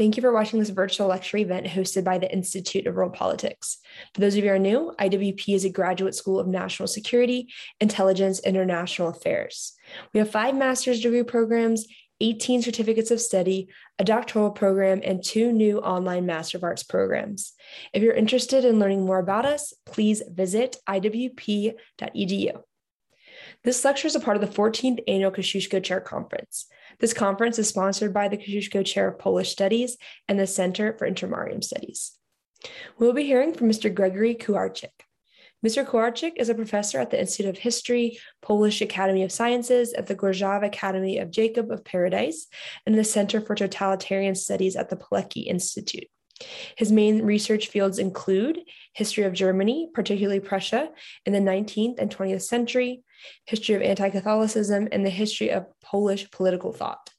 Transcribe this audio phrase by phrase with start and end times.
[0.00, 3.76] Thank you for watching this virtual lecture event hosted by the Institute of World Politics.
[4.14, 7.48] For those of you who are new, IWP is a graduate school of national security,
[7.82, 9.74] intelligence, international affairs.
[10.14, 11.86] We have five master's degree programs,
[12.18, 13.68] 18 certificates of study,
[13.98, 17.52] a doctoral program, and two new online Master of Arts programs.
[17.92, 22.62] If you're interested in learning more about us, please visit iwp.edu.
[23.62, 26.64] This lecture is a part of the 14th Annual Kosciuszko Chair Conference.
[26.98, 31.06] This conference is sponsored by the Kosciuszko Chair of Polish Studies and the Center for
[31.06, 32.12] Intermarium Studies.
[32.98, 33.92] We'll be hearing from Mr.
[33.92, 35.04] Gregory Kucharczyk.
[35.64, 35.84] Mr.
[35.84, 40.14] Kucharczyk is a professor at the Institute of History, Polish Academy of Sciences, at the
[40.16, 42.46] Gorzow Academy of Jacob of Paradise,
[42.86, 46.08] and the Center for Totalitarian Studies at the Pilecki Institute.
[46.78, 48.60] His main research fields include
[48.94, 50.88] history of Germany, particularly Prussia,
[51.26, 53.02] in the 19th and 20th century,
[53.46, 57.10] history of anti Catholicism, and the history of Polish political thought.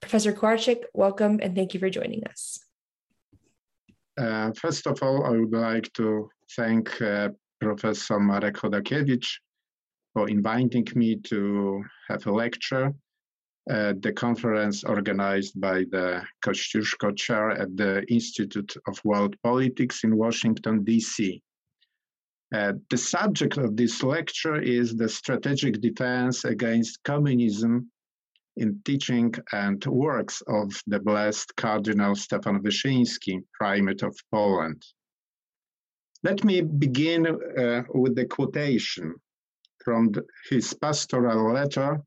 [0.00, 2.58] Professor Kucharczyk, welcome and thank you for joining us.
[4.18, 9.28] Uh, first of all, I would like to thank uh, Professor Marek Chodakiewicz
[10.12, 12.92] for inviting me to have a lecture
[13.70, 20.16] at the conference organized by the Kosciuszko Chair at the Institute of World Politics in
[20.16, 21.40] Washington, D.C.
[22.52, 27.90] Uh, the subject of this lecture is the strategic defense against communism
[28.56, 34.82] in teaching and works of the blessed Cardinal Stefan Wyszyński, Primate of Poland.
[36.22, 39.14] Let me begin uh, with the quotation
[39.82, 42.02] from the, his pastoral letter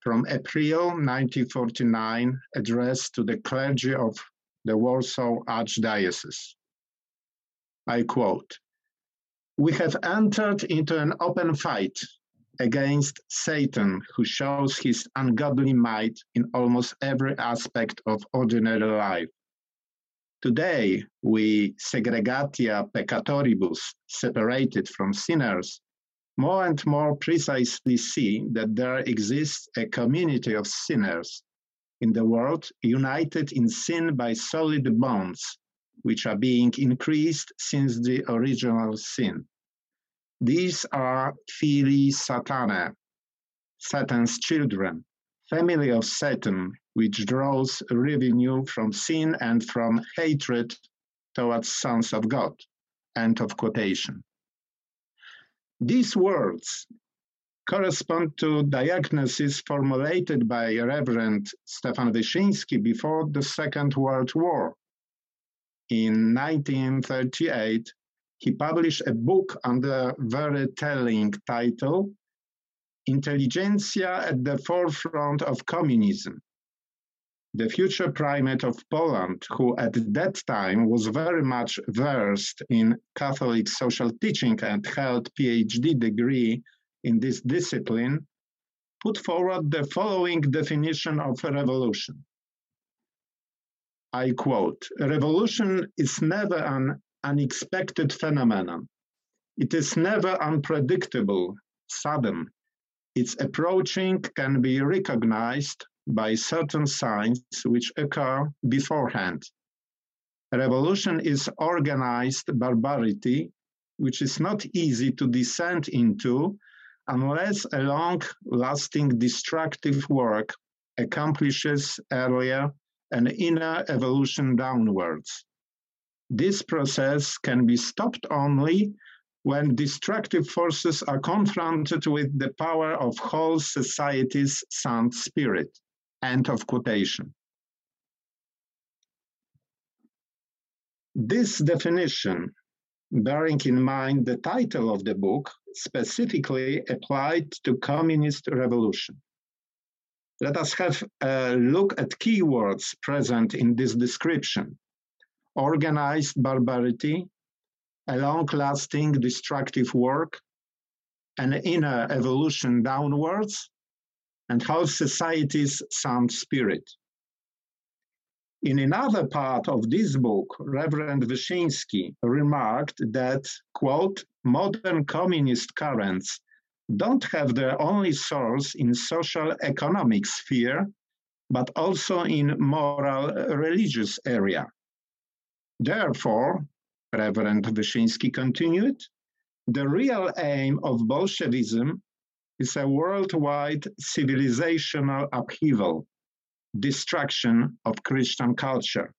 [0.00, 4.16] from April 1949 addressed to the clergy of
[4.64, 6.54] the Warsaw Archdiocese.
[7.88, 8.58] I quote,
[9.58, 11.98] we have entered into an open fight
[12.60, 19.28] against Satan, who shows his ungodly might in almost every aspect of ordinary life.
[20.42, 25.80] Today, we segregatia peccatoribus, separated from sinners,
[26.36, 31.42] more and more precisely see that there exists a community of sinners
[32.02, 35.58] in the world united in sin by solid bonds
[36.06, 39.44] which are being increased since the original sin.
[40.40, 42.94] These are filii Satana,
[43.78, 45.04] Satan's children,
[45.50, 50.72] family of Satan, which draws revenue from sin and from hatred
[51.34, 52.54] towards sons of God.
[53.16, 54.22] End of quotation.
[55.80, 56.86] These words
[57.68, 64.76] correspond to diagnoses formulated by Reverend Stefan Wyszyński before the Second World War
[65.90, 67.92] in 1938,
[68.38, 72.12] he published a book under very telling title
[73.06, 76.42] Intelligentsia at the Forefront of Communism.
[77.54, 83.68] The future primate of Poland, who at that time was very much versed in Catholic
[83.68, 86.62] social teaching and held PhD degree
[87.04, 88.26] in this discipline,
[89.02, 92.24] put forward the following definition of a revolution.
[94.16, 98.88] I quote, revolution is never an unexpected phenomenon.
[99.58, 101.54] It is never unpredictable,
[101.88, 102.48] sudden.
[103.14, 109.42] Its approaching can be recognized by certain signs which occur beforehand.
[110.50, 113.52] revolution is organized barbarity,
[113.98, 116.58] which is not easy to descend into
[117.06, 120.54] unless a long lasting destructive work
[120.96, 122.72] accomplishes earlier
[123.10, 125.44] an inner evolution downwards.
[126.30, 128.94] This process can be stopped only
[129.44, 135.78] when destructive forces are confronted with the power of whole society's sound spirit.
[136.22, 137.32] End of quotation.
[141.14, 142.52] This definition,
[143.12, 149.16] bearing in mind the title of the book, specifically applied to communist revolution.
[150.40, 154.78] Let us have a look at keywords present in this description.
[155.54, 157.26] Organized barbarity,
[158.06, 160.38] a long-lasting destructive work,
[161.38, 163.70] an inner evolution downwards,
[164.50, 166.84] and how society's sound spirit.
[168.62, 176.40] In another part of this book, Reverend Wyszyński remarked that, quote, modern communist currents
[176.94, 180.86] don't have their only source in social economic sphere,
[181.50, 184.66] but also in moral uh, religious area.
[185.80, 186.64] Therefore,
[187.12, 189.00] Reverend Wyszyński continued,
[189.66, 192.00] the real aim of Bolshevism
[192.58, 196.06] is a worldwide civilizational upheaval,
[196.78, 199.12] destruction of Christian culture.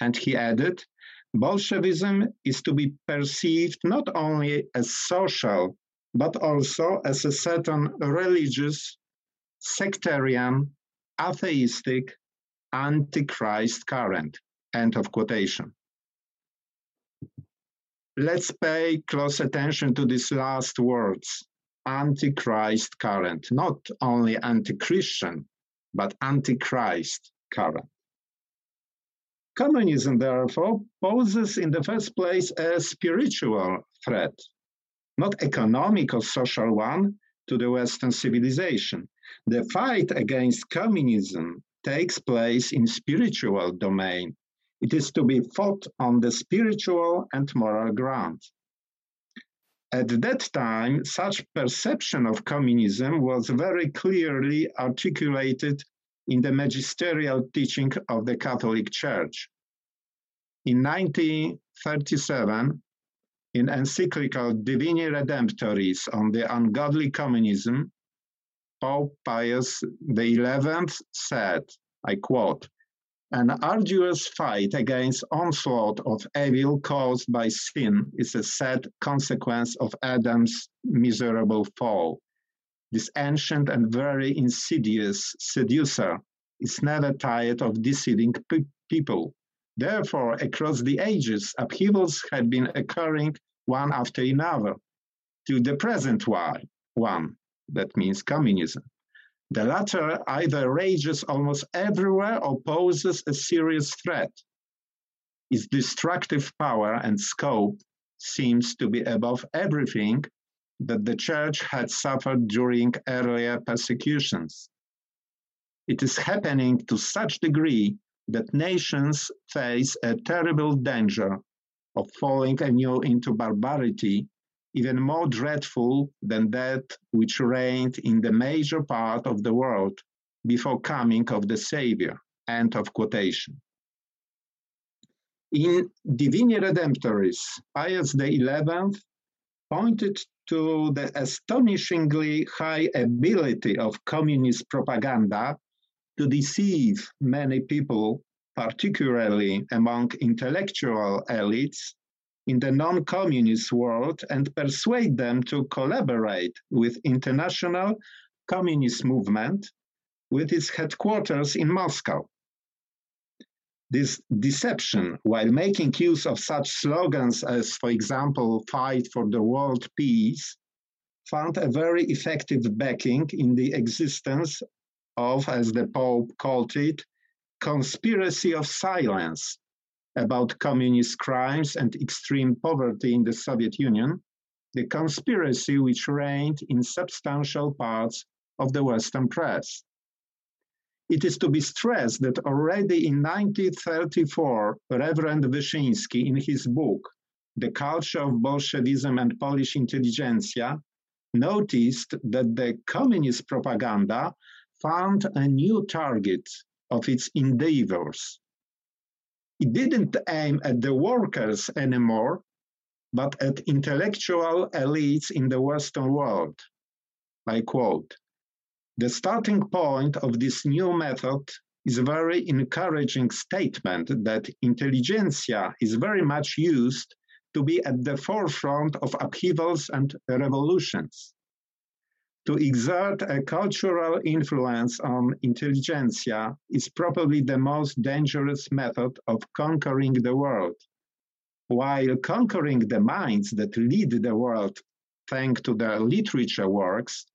[0.00, 0.84] And he added,
[1.34, 5.76] Bolshevism is to be perceived not only as social,
[6.16, 8.98] but also as a certain religious,
[9.58, 10.70] sectarian,
[11.20, 12.16] atheistic,
[12.72, 14.38] antichrist current.
[14.74, 15.72] End of quotation.
[18.16, 21.46] Let's pay close attention to these last words
[21.86, 25.46] antichrist current, not only anti Christian,
[25.94, 27.86] but antichrist current.
[29.56, 34.38] Communism, therefore, poses in the first place a spiritual threat,
[35.18, 37.18] not economic or social one,
[37.48, 39.08] to the Western civilization.
[39.46, 44.36] The fight against communism takes place in spiritual domain.
[44.80, 48.42] It is to be fought on the spiritual and moral ground.
[49.92, 55.82] At that time, such perception of communism was very clearly articulated
[56.26, 59.48] in the magisterial teaching of the Catholic Church.
[60.64, 62.82] In 1937,
[63.56, 67.90] in encyclical Divini Redemptoris on the ungodly communism,
[68.82, 69.82] Pope Pius
[70.14, 71.62] XI said,
[72.06, 72.68] I quote,
[73.32, 79.94] an arduous fight against onslaught of evil caused by sin is a sad consequence of
[80.02, 82.20] Adam's miserable fall.
[82.92, 86.18] This ancient and very insidious seducer
[86.60, 89.32] is never tired of deceiving pe- people.
[89.76, 93.36] Therefore, across the ages, upheavals had been occurring
[93.66, 94.74] one after another
[95.46, 97.36] to the present one.
[97.68, 98.84] That means communism.
[99.50, 104.32] The latter either rages almost everywhere or poses a serious threat.
[105.50, 107.78] Its destructive power and scope
[108.18, 110.24] seems to be above everything
[110.80, 114.68] that the church had suffered during earlier persecutions.
[115.86, 117.96] It is happening to such degree
[118.28, 121.38] that nations face a terrible danger
[121.96, 124.26] of falling anew into barbarity
[124.76, 129.98] even more dreadful than that which reigned in the major part of the world
[130.46, 132.16] before coming of the Savior.
[132.46, 133.58] End of quotation.
[135.52, 137.40] In Divini Redemptoris,
[137.74, 139.00] Pius XI
[139.70, 140.18] pointed
[140.50, 145.56] to the astonishingly high ability of communist propaganda
[146.18, 148.22] to deceive many people,
[148.56, 151.94] particularly among intellectual elites,
[152.46, 157.96] in the non-communist world and persuade them to collaborate with international
[158.46, 159.68] communist movement
[160.30, 162.24] with its headquarters in Moscow.
[163.90, 169.86] This deception, while making use of such slogans as, for example, fight for the world
[169.96, 170.56] peace,
[171.30, 174.62] found a very effective backing in the existence
[175.16, 177.04] of, as the Pope called it,
[177.60, 179.58] conspiracy of silence,
[180.16, 184.22] about communist crimes and extreme poverty in the Soviet Union,
[184.74, 188.24] the conspiracy which reigned in substantial parts
[188.58, 189.82] of the Western press.
[191.08, 197.08] It is to be stressed that already in 1934, Reverend Wyszyński, in his book,
[197.56, 200.80] The Culture of Bolshevism and Polish Intelligentsia,
[201.32, 204.32] noticed that the communist propaganda
[204.80, 206.48] found a new target
[206.90, 208.40] of its endeavors
[209.58, 212.42] it didn't aim at the workers anymore,
[213.14, 216.60] but at intellectual elites in the Western world.
[217.46, 218.14] I quote
[218.98, 221.48] The starting point of this new method
[221.86, 227.14] is a very encouraging statement that intelligentsia is very much used
[227.54, 231.32] to be at the forefront of upheavals and revolutions
[232.46, 240.12] to exert a cultural influence on intelligentsia is probably the most dangerous method of conquering
[240.12, 240.76] the world.
[241.68, 244.78] While conquering the minds that lead the world
[245.28, 247.26] thanks to their literature works,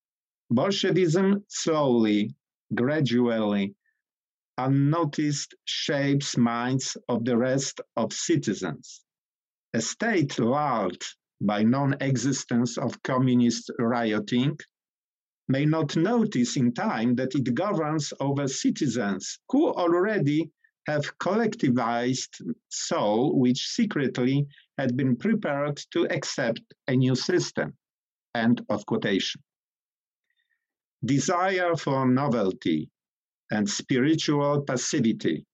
[0.50, 2.34] Bolshevism slowly,
[2.74, 3.76] gradually,
[4.58, 9.02] unnoticed shapes minds of the rest of citizens.
[9.74, 11.04] A state lulled
[11.42, 14.58] by non-existence of communist rioting
[15.52, 20.50] may not notice in time that it governs over citizens who already
[20.88, 22.34] have collectivized
[22.70, 27.74] soul which secretly had been prepared to accept a new system.
[28.34, 29.42] End of quotation.
[31.04, 32.90] desire for novelty,
[33.52, 35.46] and spiritual passivity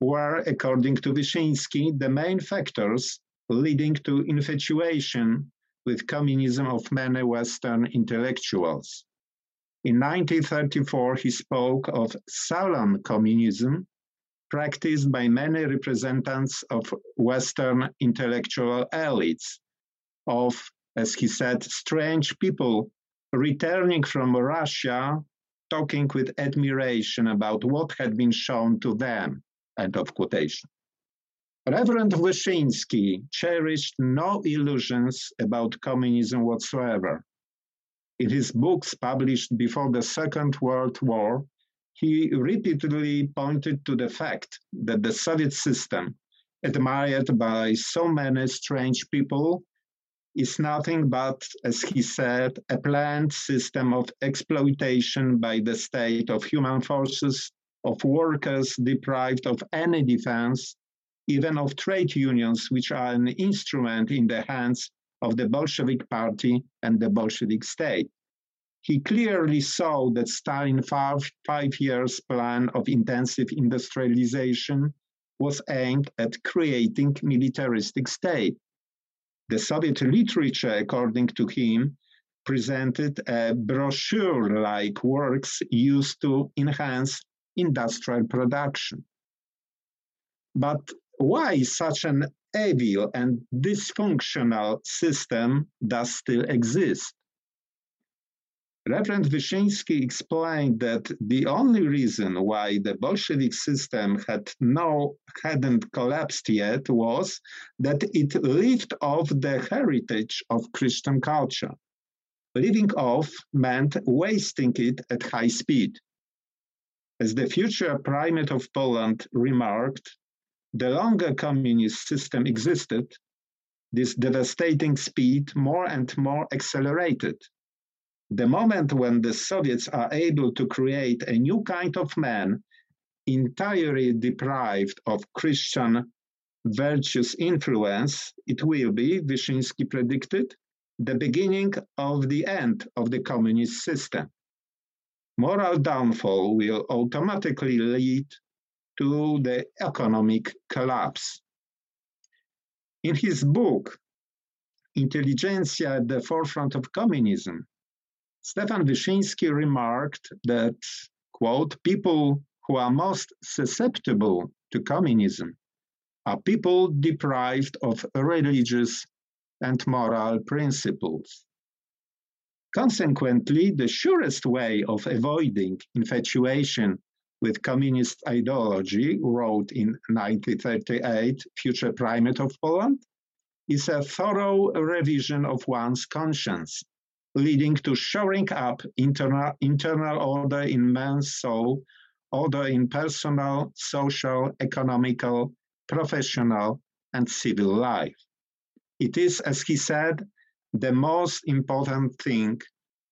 [0.00, 5.50] were, according to Wyszyński, the main factors leading to infatuation
[5.86, 9.04] with communism of many Western intellectuals.
[9.86, 13.86] In 1934, he spoke of salon communism
[14.50, 19.60] practiced by many representatives of Western intellectual elites,
[20.26, 20.60] of,
[20.96, 22.90] as he said, strange people
[23.32, 25.22] returning from Russia,
[25.70, 29.44] talking with admiration about what had been shown to them.
[29.78, 30.68] End of quotation.
[31.64, 37.24] Reverend Wyszyński cherished no illusions about communism whatsoever.
[38.18, 41.44] In his books published before the Second World War,
[41.92, 46.14] he repeatedly pointed to the fact that the Soviet system,
[46.62, 49.64] admired by so many strange people,
[50.34, 56.42] is nothing but, as he said, a planned system of exploitation by the state of
[56.42, 57.52] human forces,
[57.84, 60.74] of workers deprived of any defense,
[61.26, 64.90] even of trade unions, which are an instrument in the hands
[65.22, 68.08] of the Bolshevik party and the Bolshevik state.
[68.82, 74.94] He clearly saw that Stalin's five, five years plan of intensive industrialization
[75.38, 78.56] was aimed at creating militaristic state.
[79.48, 81.96] The Soviet literature, according to him,
[82.44, 87.20] presented a brochure-like works used to enhance
[87.56, 89.04] industrial production.
[90.54, 97.14] But why such an evil and dysfunctional system does still exist?
[98.88, 106.48] Reverend Wyszyński explained that the only reason why the Bolshevik system had no hadn't collapsed
[106.48, 107.40] yet was
[107.80, 111.74] that it lived off the heritage of Christian culture.
[112.54, 115.98] Living off meant wasting it at high speed.
[117.18, 120.16] As the future primate of Poland remarked,
[120.78, 123.10] the longer communist system existed,
[123.92, 127.36] this devastating speed more and more accelerated
[128.30, 132.62] the moment when the Soviets are able to create a new kind of man
[133.26, 136.12] entirely deprived of Christian
[136.64, 140.52] virtuous influence, it will be, Wyszyński predicted,
[140.98, 144.28] the beginning of the end of the communist system.
[145.38, 148.26] Moral downfall will automatically lead
[148.98, 151.40] to the economic collapse.
[153.02, 153.98] In his book,
[154.94, 157.66] Intelligentsia at the Forefront of Communism,
[158.42, 160.76] Stefan Wyszyński remarked that,
[161.32, 165.56] quote, people who are most susceptible to communism
[166.24, 169.06] are people deprived of religious
[169.60, 171.44] and moral principles.
[172.74, 176.98] Consequently, the surest way of avoiding infatuation
[177.40, 183.00] with communist ideology, wrote in 1938 Future Primate of Poland,
[183.68, 186.82] is a thorough revision of one's conscience
[187.36, 191.82] leading to shoring up internal, internal order in man's soul,
[192.32, 195.52] order in personal, social, economical,
[195.86, 196.80] professional,
[197.12, 198.16] and civil life.
[198.98, 200.26] It is, as he said,
[200.72, 202.60] the most important thing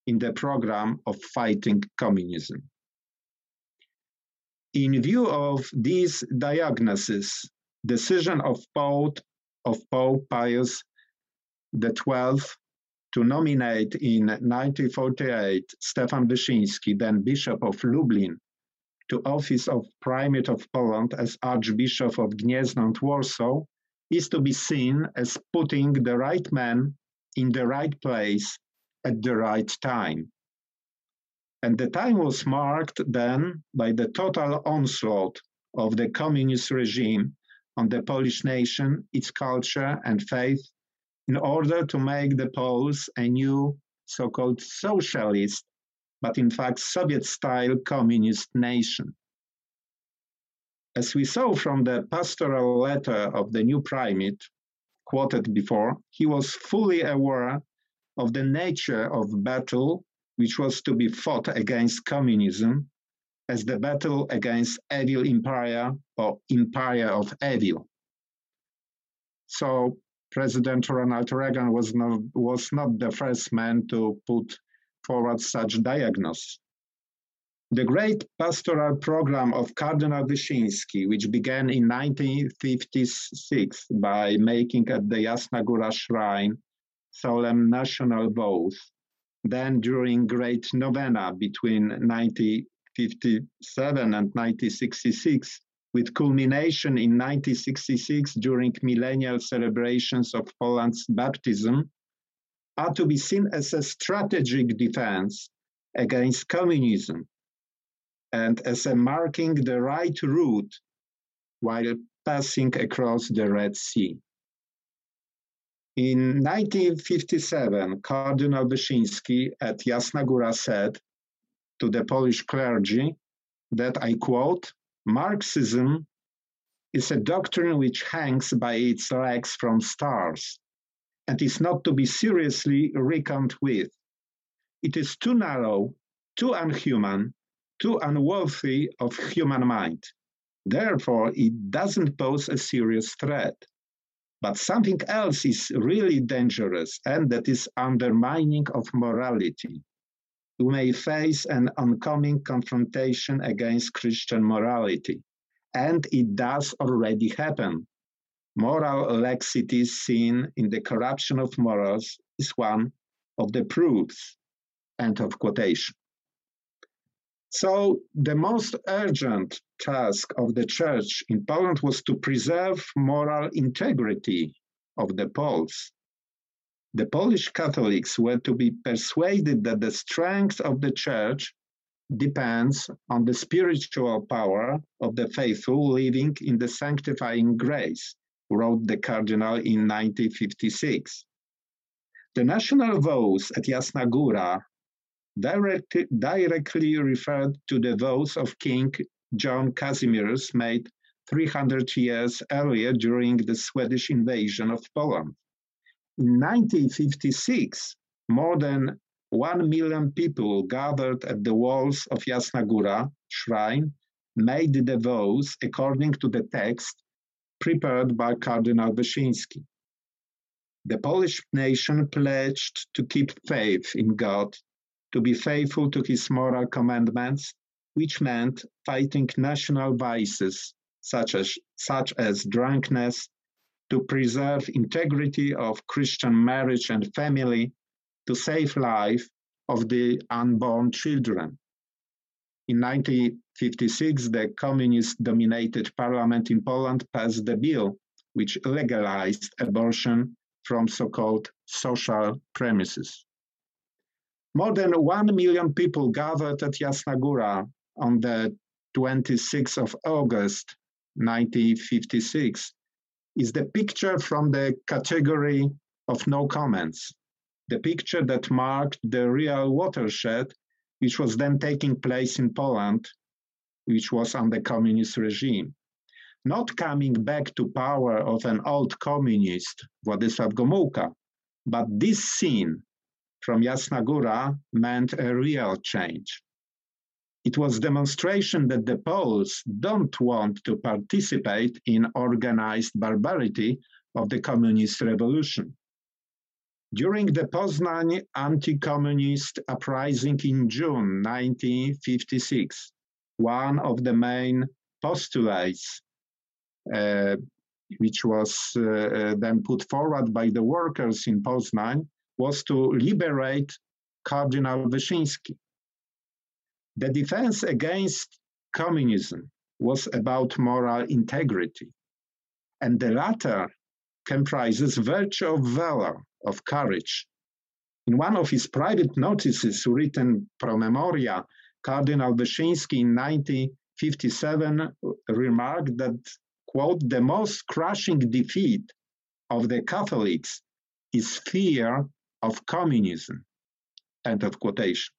[0.07, 2.63] in the program of fighting communism.
[4.75, 7.49] In view of these diagnoses,
[7.87, 9.21] decision of Pope,
[9.65, 10.83] of Pope Pius
[11.81, 12.41] XII
[13.13, 18.37] to nominate in 1948 Stefan Wyszyński, then Bishop of Lublin,
[19.11, 23.63] to office of Primate of Poland as Archbishop of Gniezno and Warsaw
[24.11, 26.97] is to be seen as putting the right man
[27.37, 28.59] in the right place
[29.05, 30.33] at the right time.
[31.65, 35.41] And the time was marked then by the total onslaught
[35.73, 37.37] of the communist regime
[37.79, 40.61] on the Polish nation, its culture and faith,
[41.27, 45.65] in order to make the Poles a new so called socialist,
[46.21, 49.17] but in fact Soviet style communist nation.
[50.95, 54.45] As we saw from the pastoral letter of the new primate,
[55.07, 57.63] quoted before, he was fully aware
[58.19, 60.05] of the nature of battle
[60.37, 62.89] which was to be fought against communism
[63.49, 67.87] as the battle against evil empire or empire of evil.
[69.47, 69.99] So
[70.33, 74.59] President Ronald Reagan was not, was not the first man to put
[75.05, 76.59] forward such diagnosis.
[77.71, 85.25] The great pastoral program of Cardinal Wyszyński, which began in 1956 by making at the
[85.25, 86.59] Jasna Góra shrine
[87.11, 88.79] solemn national vows,
[89.45, 95.61] then during Great Novena between 1957 and 1966,
[95.93, 101.89] with culmination in 1966 during millennial celebrations of Poland's baptism,
[102.77, 105.51] are to be seen as a strategic defense
[105.95, 107.29] against communism
[108.33, 110.75] and as a marking the right route
[111.61, 114.19] while passing across the Red Sea.
[115.97, 120.99] In 1957, Cardinal Wyszyński at Jasna Góra said
[121.79, 123.15] to the Polish clergy
[123.71, 124.73] that, I quote,
[125.07, 126.05] Marxism
[126.93, 130.59] is a doctrine which hangs by its legs from stars
[131.29, 133.91] and is not to be seriously reckoned with.
[134.83, 135.95] It is too narrow,
[136.37, 137.35] too unhuman,
[137.79, 140.03] too unworthy of human mind.
[140.67, 143.55] Therefore, it doesn't pose a serious threat.
[144.45, 149.83] But something else is really dangerous, and that is undermining of morality.
[150.59, 155.23] We may face an oncoming confrontation against Christian morality,
[155.73, 157.87] and it does already happen.
[158.55, 162.93] Moral laxity seen in the corruption of morals is one
[163.39, 164.37] of the proofs.
[164.99, 165.95] End of quotation.
[167.49, 174.55] So, the most urgent task of the church in Poland was to preserve moral integrity
[174.97, 175.93] of the Poles.
[176.95, 181.53] The Polish Catholics were to be persuaded that the strength of the church
[182.17, 188.15] depends on the spiritual power of the faithful living in the sanctifying grace,
[188.51, 191.25] wrote the cardinal in 1956.
[192.35, 194.61] The national vows at Jasna Góra
[195.39, 198.93] directly, directly referred to the vows of King
[199.37, 200.89] John Casimir's made
[201.29, 205.35] 300 years earlier during the Swedish invasion of Poland.
[206.19, 207.97] In 1956,
[208.29, 209.01] more than
[209.31, 213.93] 1 million people gathered at the walls of Jasna Góra shrine
[214.37, 217.03] made the vows according to the text
[217.61, 219.65] prepared by Cardinal Wyszyński.
[220.85, 224.55] The Polish nation pledged to keep faith in God
[225.13, 227.55] to be faithful to his moral commandments,
[227.95, 233.29] which meant fighting national vices such as, such as drunkenness,
[233.91, 237.73] to preserve integrity of Christian marriage and family,
[238.27, 239.29] to save life
[239.69, 241.59] of the unborn children.
[242.69, 247.99] In 1956, the communist-dominated parliament in Poland passed the bill
[248.33, 253.27] which legalized abortion from so-called social premises.
[254.55, 258.57] More than 1 million people gathered at Jasna Góra on the
[258.97, 260.77] 26th of August
[261.17, 262.73] 1956
[263.37, 265.69] is the picture from the category
[266.09, 267.13] of no comments,
[267.69, 270.53] the picture that marked the real watershed
[271.01, 273.09] which was then taking place in Poland,
[273.85, 275.75] which was under communist regime.
[276.45, 281.13] Not coming back to power of an old communist, Władysław Gomułka,
[281.67, 282.83] but this scene
[283.41, 286.44] from Jasna Góra meant a real change.
[287.45, 293.79] It was demonstration that the Poles don't want to participate in organized barbarity
[294.15, 295.77] of the communist revolution.
[296.95, 302.93] During the Poznan anti-communist uprising in June 1956,
[303.37, 304.65] one of the main
[305.03, 306.01] postulates
[306.95, 307.37] uh,
[307.99, 312.07] which was uh, uh then put forward by the workers in Poznan
[312.39, 313.73] was to liberate
[314.25, 315.57] Cardinal Wyszyński.
[316.97, 318.39] The defense against
[318.73, 321.93] communism was about moral integrity,
[322.81, 323.69] and the latter
[324.27, 327.27] comprises virtue of valor, of courage.
[328.07, 331.45] In one of his private notices written pro memoria,
[331.83, 334.97] Cardinal Wyszyński in 1957
[335.29, 336.19] remarked that,
[336.69, 338.93] quote, the most crushing defeat
[339.51, 340.63] of the Catholics
[341.13, 342.09] is fear
[342.43, 343.45] of communism.
[344.25, 345.13] End of quotation.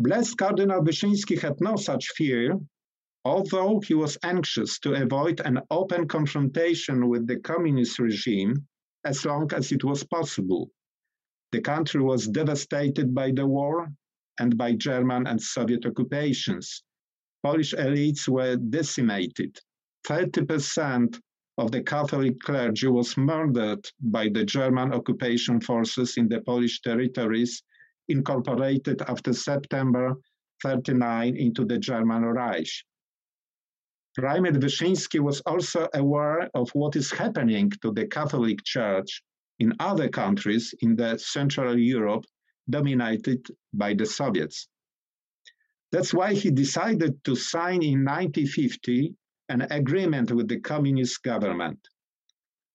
[0.00, 2.58] Blessed Cardinal Wyszyński had no such fear,
[3.24, 8.66] although he was anxious to avoid an open confrontation with the communist regime
[9.04, 10.68] as long as it was possible.
[11.52, 13.88] The country was devastated by the war
[14.40, 16.82] and by German and Soviet occupations.
[17.44, 19.60] Polish elites were decimated.
[20.08, 21.20] 30%
[21.56, 27.62] of the Catholic clergy was murdered by the German occupation forces in the Polish territories
[28.08, 30.14] incorporated after September
[30.62, 32.68] 39 into the German Reich.
[34.18, 39.22] Rajmund Wyszyński was also aware of what is happening to the Catholic Church
[39.58, 42.24] in other countries in the Central Europe
[42.70, 44.68] dominated by the Soviets.
[45.90, 49.14] That's why he decided to sign in 1950
[49.48, 51.78] an agreement with the communist government.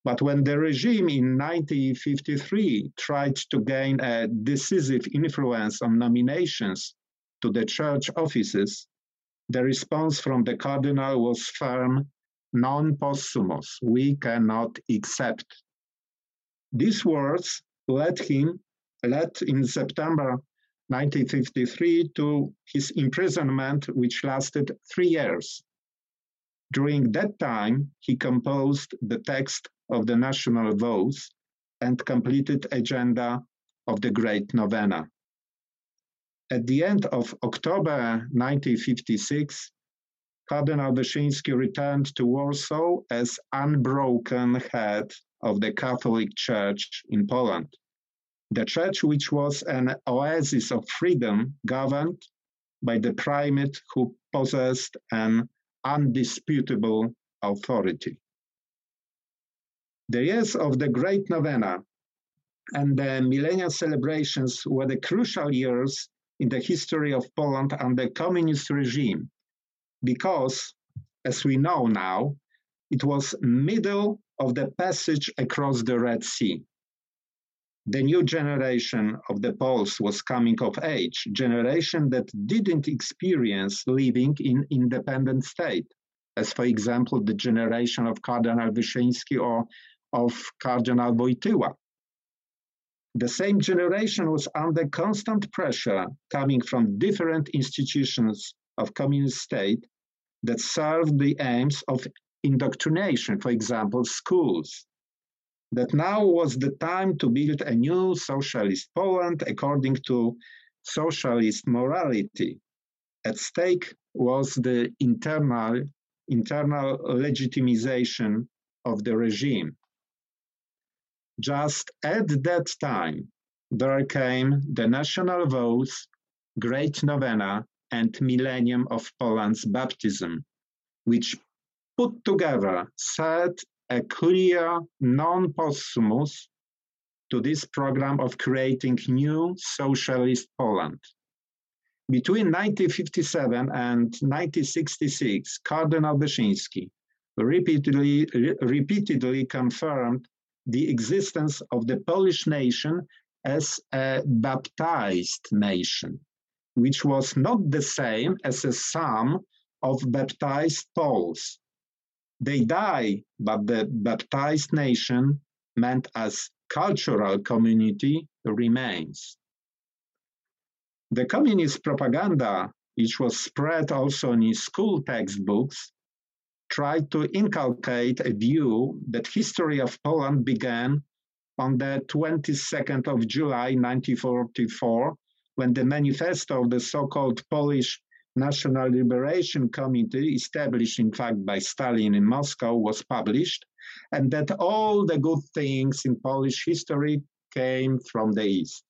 [0.06, 6.96] But when the regime in 1953 tried to gain a decisive influence on nominations
[7.42, 8.88] to the church offices,
[9.50, 12.10] the response from the cardinal was firm
[12.54, 15.46] non possumus, we cannot accept.
[16.72, 18.62] These words led him,
[19.04, 20.42] led in September
[20.88, 25.62] 1953 to his imprisonment, which lasted three years.
[26.72, 31.30] During that time, he composed the text of the national vows
[31.82, 33.42] and completed agenda
[33.88, 35.08] of the Great Novena.
[36.52, 39.72] At the end of October 1956,
[40.50, 45.12] Cardinal Wyszyński returned to Warsaw as unbroken head
[45.44, 47.72] of the Catholic Church in Poland.
[48.52, 52.20] The church, which was an oasis of freedom, governed
[52.82, 55.48] by the primate who possessed an
[55.84, 58.18] undisputable authority.
[60.12, 61.84] The years of the Great Novena
[62.74, 68.72] and the millennial celebrations were the crucial years in the history of Poland under communist
[68.72, 69.30] regime
[70.04, 70.74] because,
[71.26, 72.36] as we know now,
[72.90, 76.64] it was middle of the passage across the Red Sea.
[77.86, 84.36] The new generation of the Poles was coming of age, generation that didn't experience living
[84.40, 85.88] in independent state,
[86.36, 89.68] as for example the generation of Cardinal Wyszyński or
[90.14, 91.74] of Cardinal Wojtyła.
[93.16, 99.86] The same generation was under constant pressure coming from different institutions of communist state
[100.44, 102.08] that served the aims of
[102.44, 104.86] indoctrination, for example, schools.
[105.72, 110.38] That now was the time to build a new socialist Poland according to
[110.84, 112.60] socialist morality.
[113.26, 115.84] At stake was the internal,
[116.28, 118.48] internal legitimization
[118.86, 119.76] of the regime.
[121.40, 123.32] Just at that time,
[123.72, 126.08] there came the national vows,
[126.60, 130.44] Great Novena, and Millennium of Poland's baptism,
[131.06, 131.38] which
[131.98, 133.58] put together set
[133.90, 136.48] a clear non possumus
[137.30, 141.00] to this program of creating new socialist Poland.
[142.10, 146.90] Between 1957 and 1966, Cardinal Wyszyński
[147.38, 148.28] repeatedly,
[148.62, 150.28] repeatedly confirmed
[150.72, 153.08] the existence of the Polish nation
[153.46, 156.20] as a baptized nation,
[156.76, 159.40] which was not the same as a sum
[159.82, 161.60] of baptized Poles.
[162.40, 165.42] They die, but the baptized nation,
[165.76, 169.38] meant as cultural community, remains.
[171.12, 175.92] The communist propaganda, which was spread also in school textbooks,
[176.70, 181.04] tried to inculcate a view that history of Poland began
[181.58, 185.16] on the 22nd of July 1944
[185.56, 188.00] when the manifesto of the so-called Polish
[188.36, 193.66] National Liberation Committee, established in fact by Stalin in Moscow, was published,
[194.14, 197.22] and that all the good things in Polish history
[197.54, 198.84] came from the East.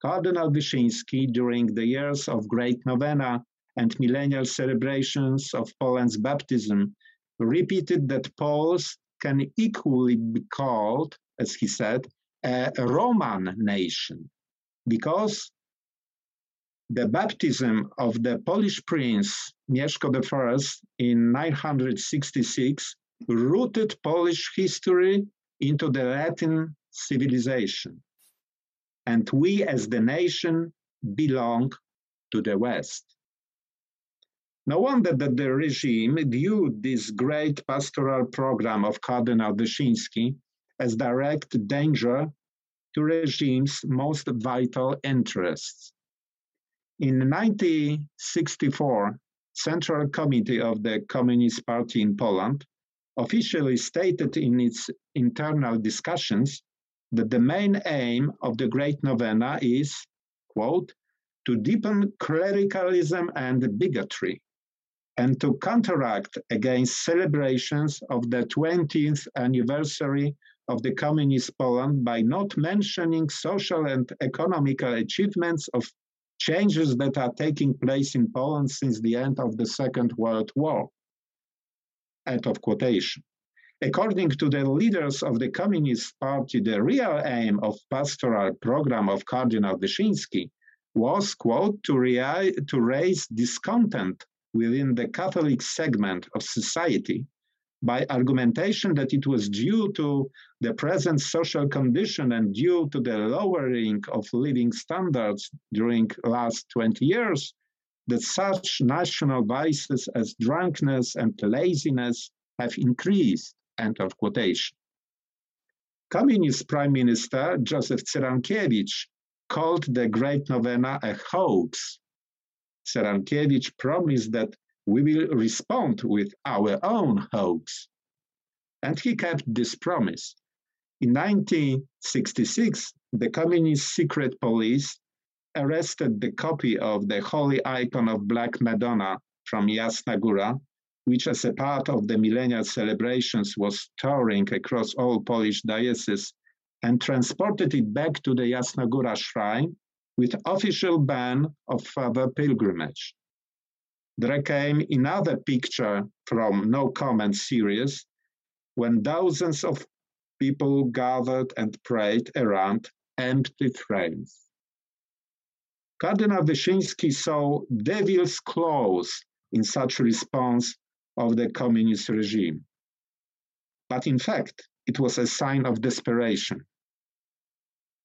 [0.00, 3.44] Cardinal Wyszyński, during the years of Great Novena,
[3.76, 6.94] and millennial celebrations of Poland's baptism
[7.38, 12.06] repeated that Poles can equally be called, as he said,
[12.44, 14.30] a Roman nation,
[14.88, 15.50] because
[16.88, 20.58] the baptism of the Polish prince Mieszko I
[20.98, 22.96] in 966
[23.28, 25.24] rooted Polish history
[25.60, 28.02] into the Latin civilization.
[29.06, 30.72] And we as the nation
[31.14, 31.72] belong
[32.32, 33.04] to the West.
[34.70, 40.36] No wonder that the regime viewed this great pastoral program of Cardinal Wyszyński
[40.78, 42.30] as direct danger
[42.94, 45.92] to regime's most vital interests.
[47.00, 49.18] In 1964,
[49.54, 52.64] Central Committee of the Communist Party in Poland
[53.16, 56.62] officially stated in its internal discussions
[57.10, 60.06] that the main aim of the Great Novena is,
[60.48, 60.94] quote,
[61.46, 64.40] to deepen clericalism and bigotry,
[65.16, 70.34] and to counteract against celebrations of the 20th anniversary
[70.68, 75.84] of the communist Poland by not mentioning social and economical achievements of
[76.38, 80.88] changes that are taking place in Poland since the end of the Second World War.
[82.26, 83.22] End of quotation.
[83.82, 89.24] According to the leaders of the Communist Party, the real aim of pastoral program of
[89.24, 90.50] Cardinal Wyszyński
[90.94, 91.94] was, quote, to,
[92.68, 97.24] to raise discontent within the Catholic segment of society
[97.82, 103.16] by argumentation that it was due to the present social condition and due to the
[103.16, 107.54] lowering of living standards during last 20 years
[108.06, 114.76] that such national vices as drunkenness and laziness have increased end of quotation.
[116.10, 119.06] Communist prime minister joseph cyrankiewicz
[119.48, 121.98] called the great novena a hoax
[122.86, 124.54] cyrankiewicz promised that
[124.86, 127.88] we will respond with our own hoax.
[128.82, 130.34] And he kept this promise.
[131.00, 134.98] In 1966, the Communist secret police
[135.56, 140.60] arrested the copy of the holy icon of Black Madonna from Jasna Góra,
[141.04, 146.32] which as a part of the millennial celebrations was touring across all Polish dioceses,
[146.82, 149.76] and transported it back to the Jasna Góra shrine
[150.20, 153.14] with official ban of further pilgrimage.
[154.18, 158.04] There came another picture from No Comment series
[158.74, 159.86] when thousands of
[160.38, 164.36] people gathered and prayed around empty frames.
[166.02, 170.76] Cardinal Wyszyński saw devil's claws in such response
[171.16, 172.62] of the communist regime.
[173.88, 176.66] But in fact, it was a sign of desperation.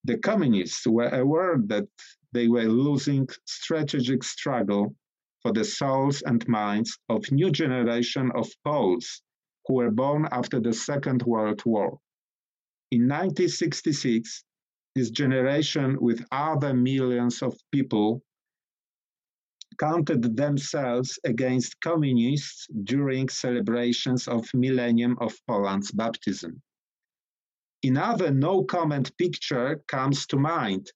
[0.05, 1.87] The communists were aware that
[2.31, 4.95] they were losing strategic struggle
[5.41, 9.23] for the souls and minds of new generation of Poles
[9.65, 11.97] who were born after the Second World War.
[12.91, 14.43] In 1966,
[14.93, 18.21] this generation with other millions of people
[19.79, 26.61] counted themselves against communists during celebrations of millennium of Poland's baptism.
[27.87, 30.91] Another no comment picture comes to mind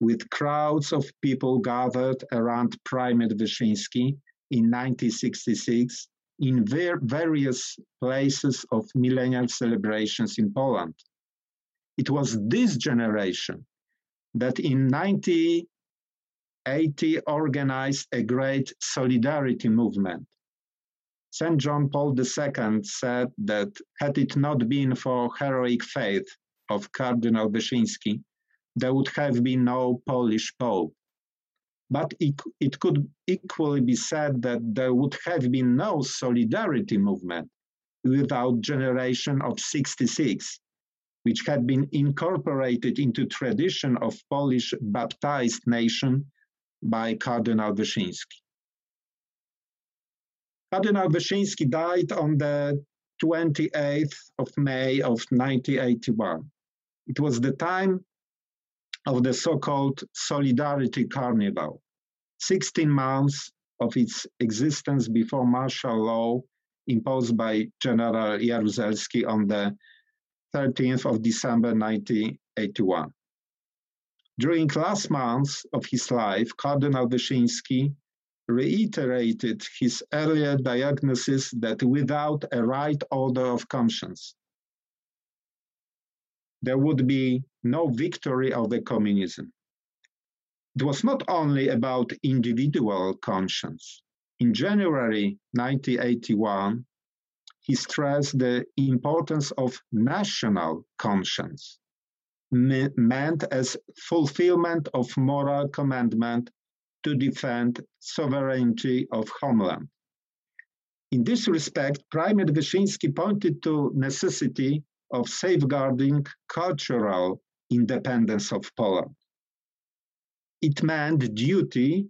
[0.00, 4.14] with crowds of people gathered around Primate Wyszyński
[4.50, 6.08] in 1966
[6.40, 10.94] in ver- various places of millennial celebrations in Poland.
[11.96, 13.64] It was this generation
[14.34, 20.26] that in 1980 organized a great solidarity movement.
[21.34, 21.58] St.
[21.58, 26.28] John Paul II said that had it not been for heroic faith
[26.70, 28.22] of Cardinal Wyszyński,
[28.76, 30.94] there would have been no Polish Pope.
[31.90, 37.50] But it, it could equally be said that there would have been no solidarity movement
[38.04, 40.60] without generation of 66,
[41.24, 46.30] which had been incorporated into tradition of Polish baptized nation
[46.80, 48.43] by Cardinal Wyszyński.
[50.74, 52.84] Cardinal Wyszyński died on the
[53.22, 56.50] 28th of May of 1981.
[57.06, 58.04] It was the time
[59.06, 61.80] of the so-called Solidarity Carnival,
[62.40, 66.40] 16 months of its existence before martial law
[66.88, 69.76] imposed by General Jaruzelski on the
[70.56, 73.10] 13th of December 1981.
[74.40, 77.94] During last months of his life, Cardinal Wyszyński
[78.48, 84.34] reiterated his earlier diagnosis that without a right order of conscience,
[86.62, 89.52] there would be no victory of the communism.
[90.76, 94.02] It was not only about individual conscience.
[94.40, 96.84] In January 1981,
[97.60, 101.78] he stressed the importance of national conscience,
[102.50, 106.50] meant as fulfillment of moral commandment
[107.04, 109.88] to defend sovereignty of homeland.
[111.12, 117.40] In this respect, Primate Wyszyński pointed to necessity of safeguarding cultural
[117.70, 119.14] independence of Poland.
[120.60, 122.08] It meant duty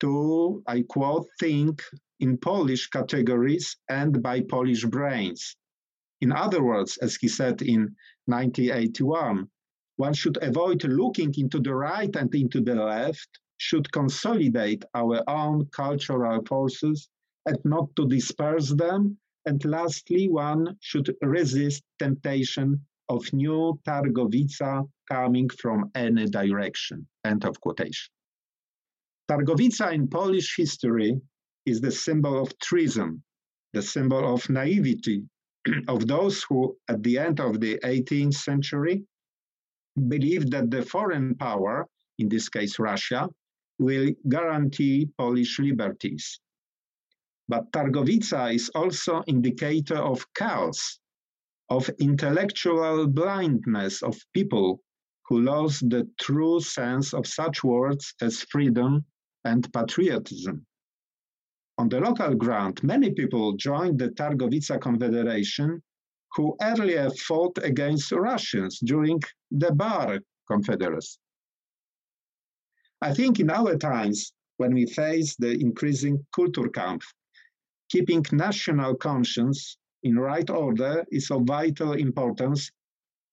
[0.00, 1.82] to, I quote, think
[2.20, 5.56] in Polish categories and by Polish brains.
[6.20, 9.48] In other words, as he said in 1981,
[9.96, 13.28] one should avoid looking into the right and into the left,
[13.66, 17.08] should consolidate our own cultural forces
[17.46, 25.48] and not to disperse them and lastly, one should resist temptation of new Targowica coming
[25.48, 27.06] from any direction.
[27.24, 28.12] End of quotation.
[29.28, 31.20] Targowica in Polish history
[31.66, 33.22] is the symbol of treason,
[33.72, 35.24] the symbol of naivety
[35.88, 39.04] of those who, at the end of the 18th century,
[40.08, 41.86] believed that the foreign power,
[42.18, 43.28] in this case Russia,
[43.82, 46.40] will guarantee Polish liberties
[47.52, 50.98] but Targowica is also indicator of chaos
[51.68, 54.80] of intellectual blindness of people
[55.26, 59.04] who lost the true sense of such words as freedom
[59.44, 60.64] and patriotism.
[61.78, 65.82] On the local ground, many people joined the Targowica Confederation
[66.34, 71.18] who earlier fought against Russians during the Bar Confederacy.
[73.02, 77.02] I think in our times, when we face the increasing Kulturkampf,
[77.90, 82.70] keeping national conscience in right order is of vital importance,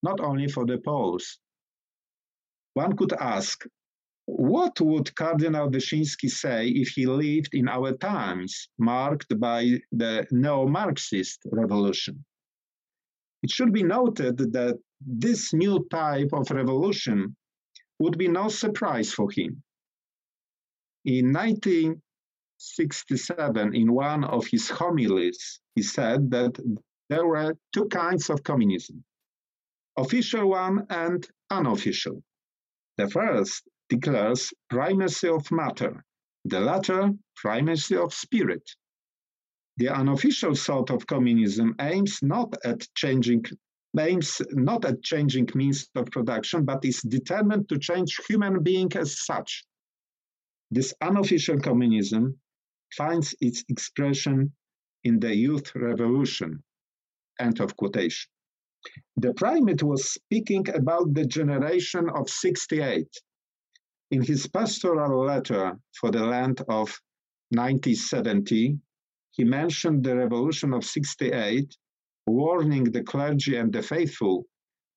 [0.01, 1.37] not only for the Poles.
[2.73, 3.63] One could ask,
[4.25, 10.67] what would Cardinal Wyszyński say if he lived in our times, marked by the neo
[10.67, 12.25] Marxist revolution?
[13.43, 17.35] It should be noted that this new type of revolution
[17.99, 19.61] would be no surprise for him.
[21.05, 26.57] In 1967, in one of his homilies, he said that
[27.09, 29.03] there were two kinds of communism
[29.97, 32.23] official one and unofficial.
[32.97, 36.05] The first declares primacy of matter,
[36.45, 38.63] the latter, primacy of spirit.
[39.77, 43.45] The unofficial sort of communism aims not at changing
[43.97, 49.25] aims not at changing means of production, but is determined to change human being as
[49.25, 49.65] such.
[50.69, 52.39] This unofficial communism
[52.95, 54.51] finds its expression
[55.03, 56.63] in the youth revolution.
[57.39, 58.29] End of quotation.
[59.17, 63.07] The primate was speaking about the generation of 68.
[64.11, 66.97] In his pastoral letter for the Lent of
[67.49, 68.77] 1970,
[69.31, 71.75] he mentioned the revolution of 68
[72.29, 74.45] warning the clergy and the faithful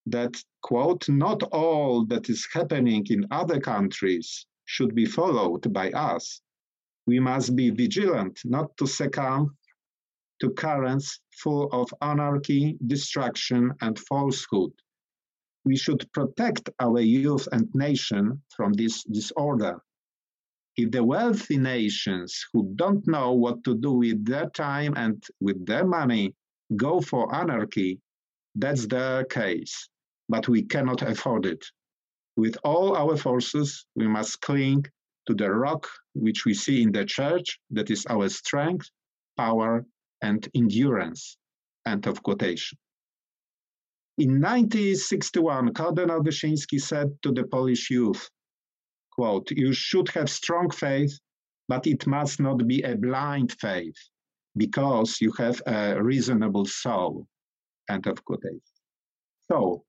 [0.07, 6.41] that, quote, not all that is happening in other countries should be followed by us.
[7.07, 9.57] We must be vigilant not to succumb
[10.41, 14.73] to currents full of anarchy, destruction, and falsehood.
[15.65, 19.81] We should protect our youth and nation from this disorder.
[20.77, 25.65] If the wealthy nations who don't know what to do with their time and with
[25.67, 26.35] their money
[26.77, 28.01] go for anarchy,
[28.55, 29.89] that's their case.
[30.29, 31.65] But we cannot afford it.
[32.37, 34.85] With all our forces, we must cling
[35.27, 38.89] to the rock which we see in the church, that is our strength,
[39.37, 39.85] power,
[40.23, 41.37] and endurance.
[41.87, 42.79] End of quotation.
[44.19, 48.29] In 1961, Cardinal Wyszyński said to the Polish youth,
[49.13, 51.19] quote, you should have strong faith,
[51.69, 53.97] but it must not be a blind faith
[54.57, 57.27] because you have a reasonable soul.
[57.91, 58.61] End of quotation.
[59.51, 59.85] So,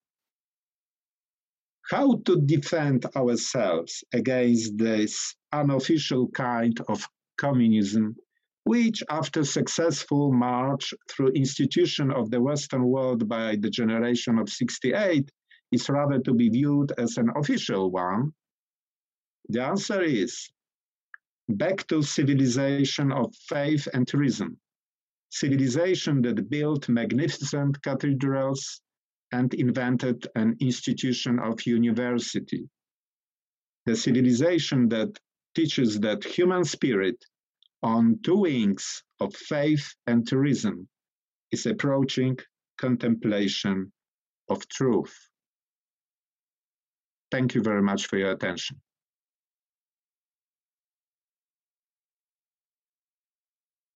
[1.89, 8.15] how to defend ourselves against this unofficial kind of communism,
[8.63, 15.29] which, after successful march through institution of the Western world by the generation of 68,
[15.71, 18.31] is rather to be viewed as an official one?
[19.49, 20.49] The answer is
[21.49, 24.57] back to civilization of faith and reason.
[25.29, 28.81] Civilization that built magnificent cathedrals
[29.31, 32.69] and invented an institution of university.
[33.85, 35.19] The civilization that
[35.55, 37.17] teaches that human spirit
[37.81, 40.87] on two wings of faith and reason
[41.51, 42.37] is approaching
[42.77, 43.91] contemplation
[44.49, 45.15] of truth.
[47.31, 48.79] Thank you very much for your attention.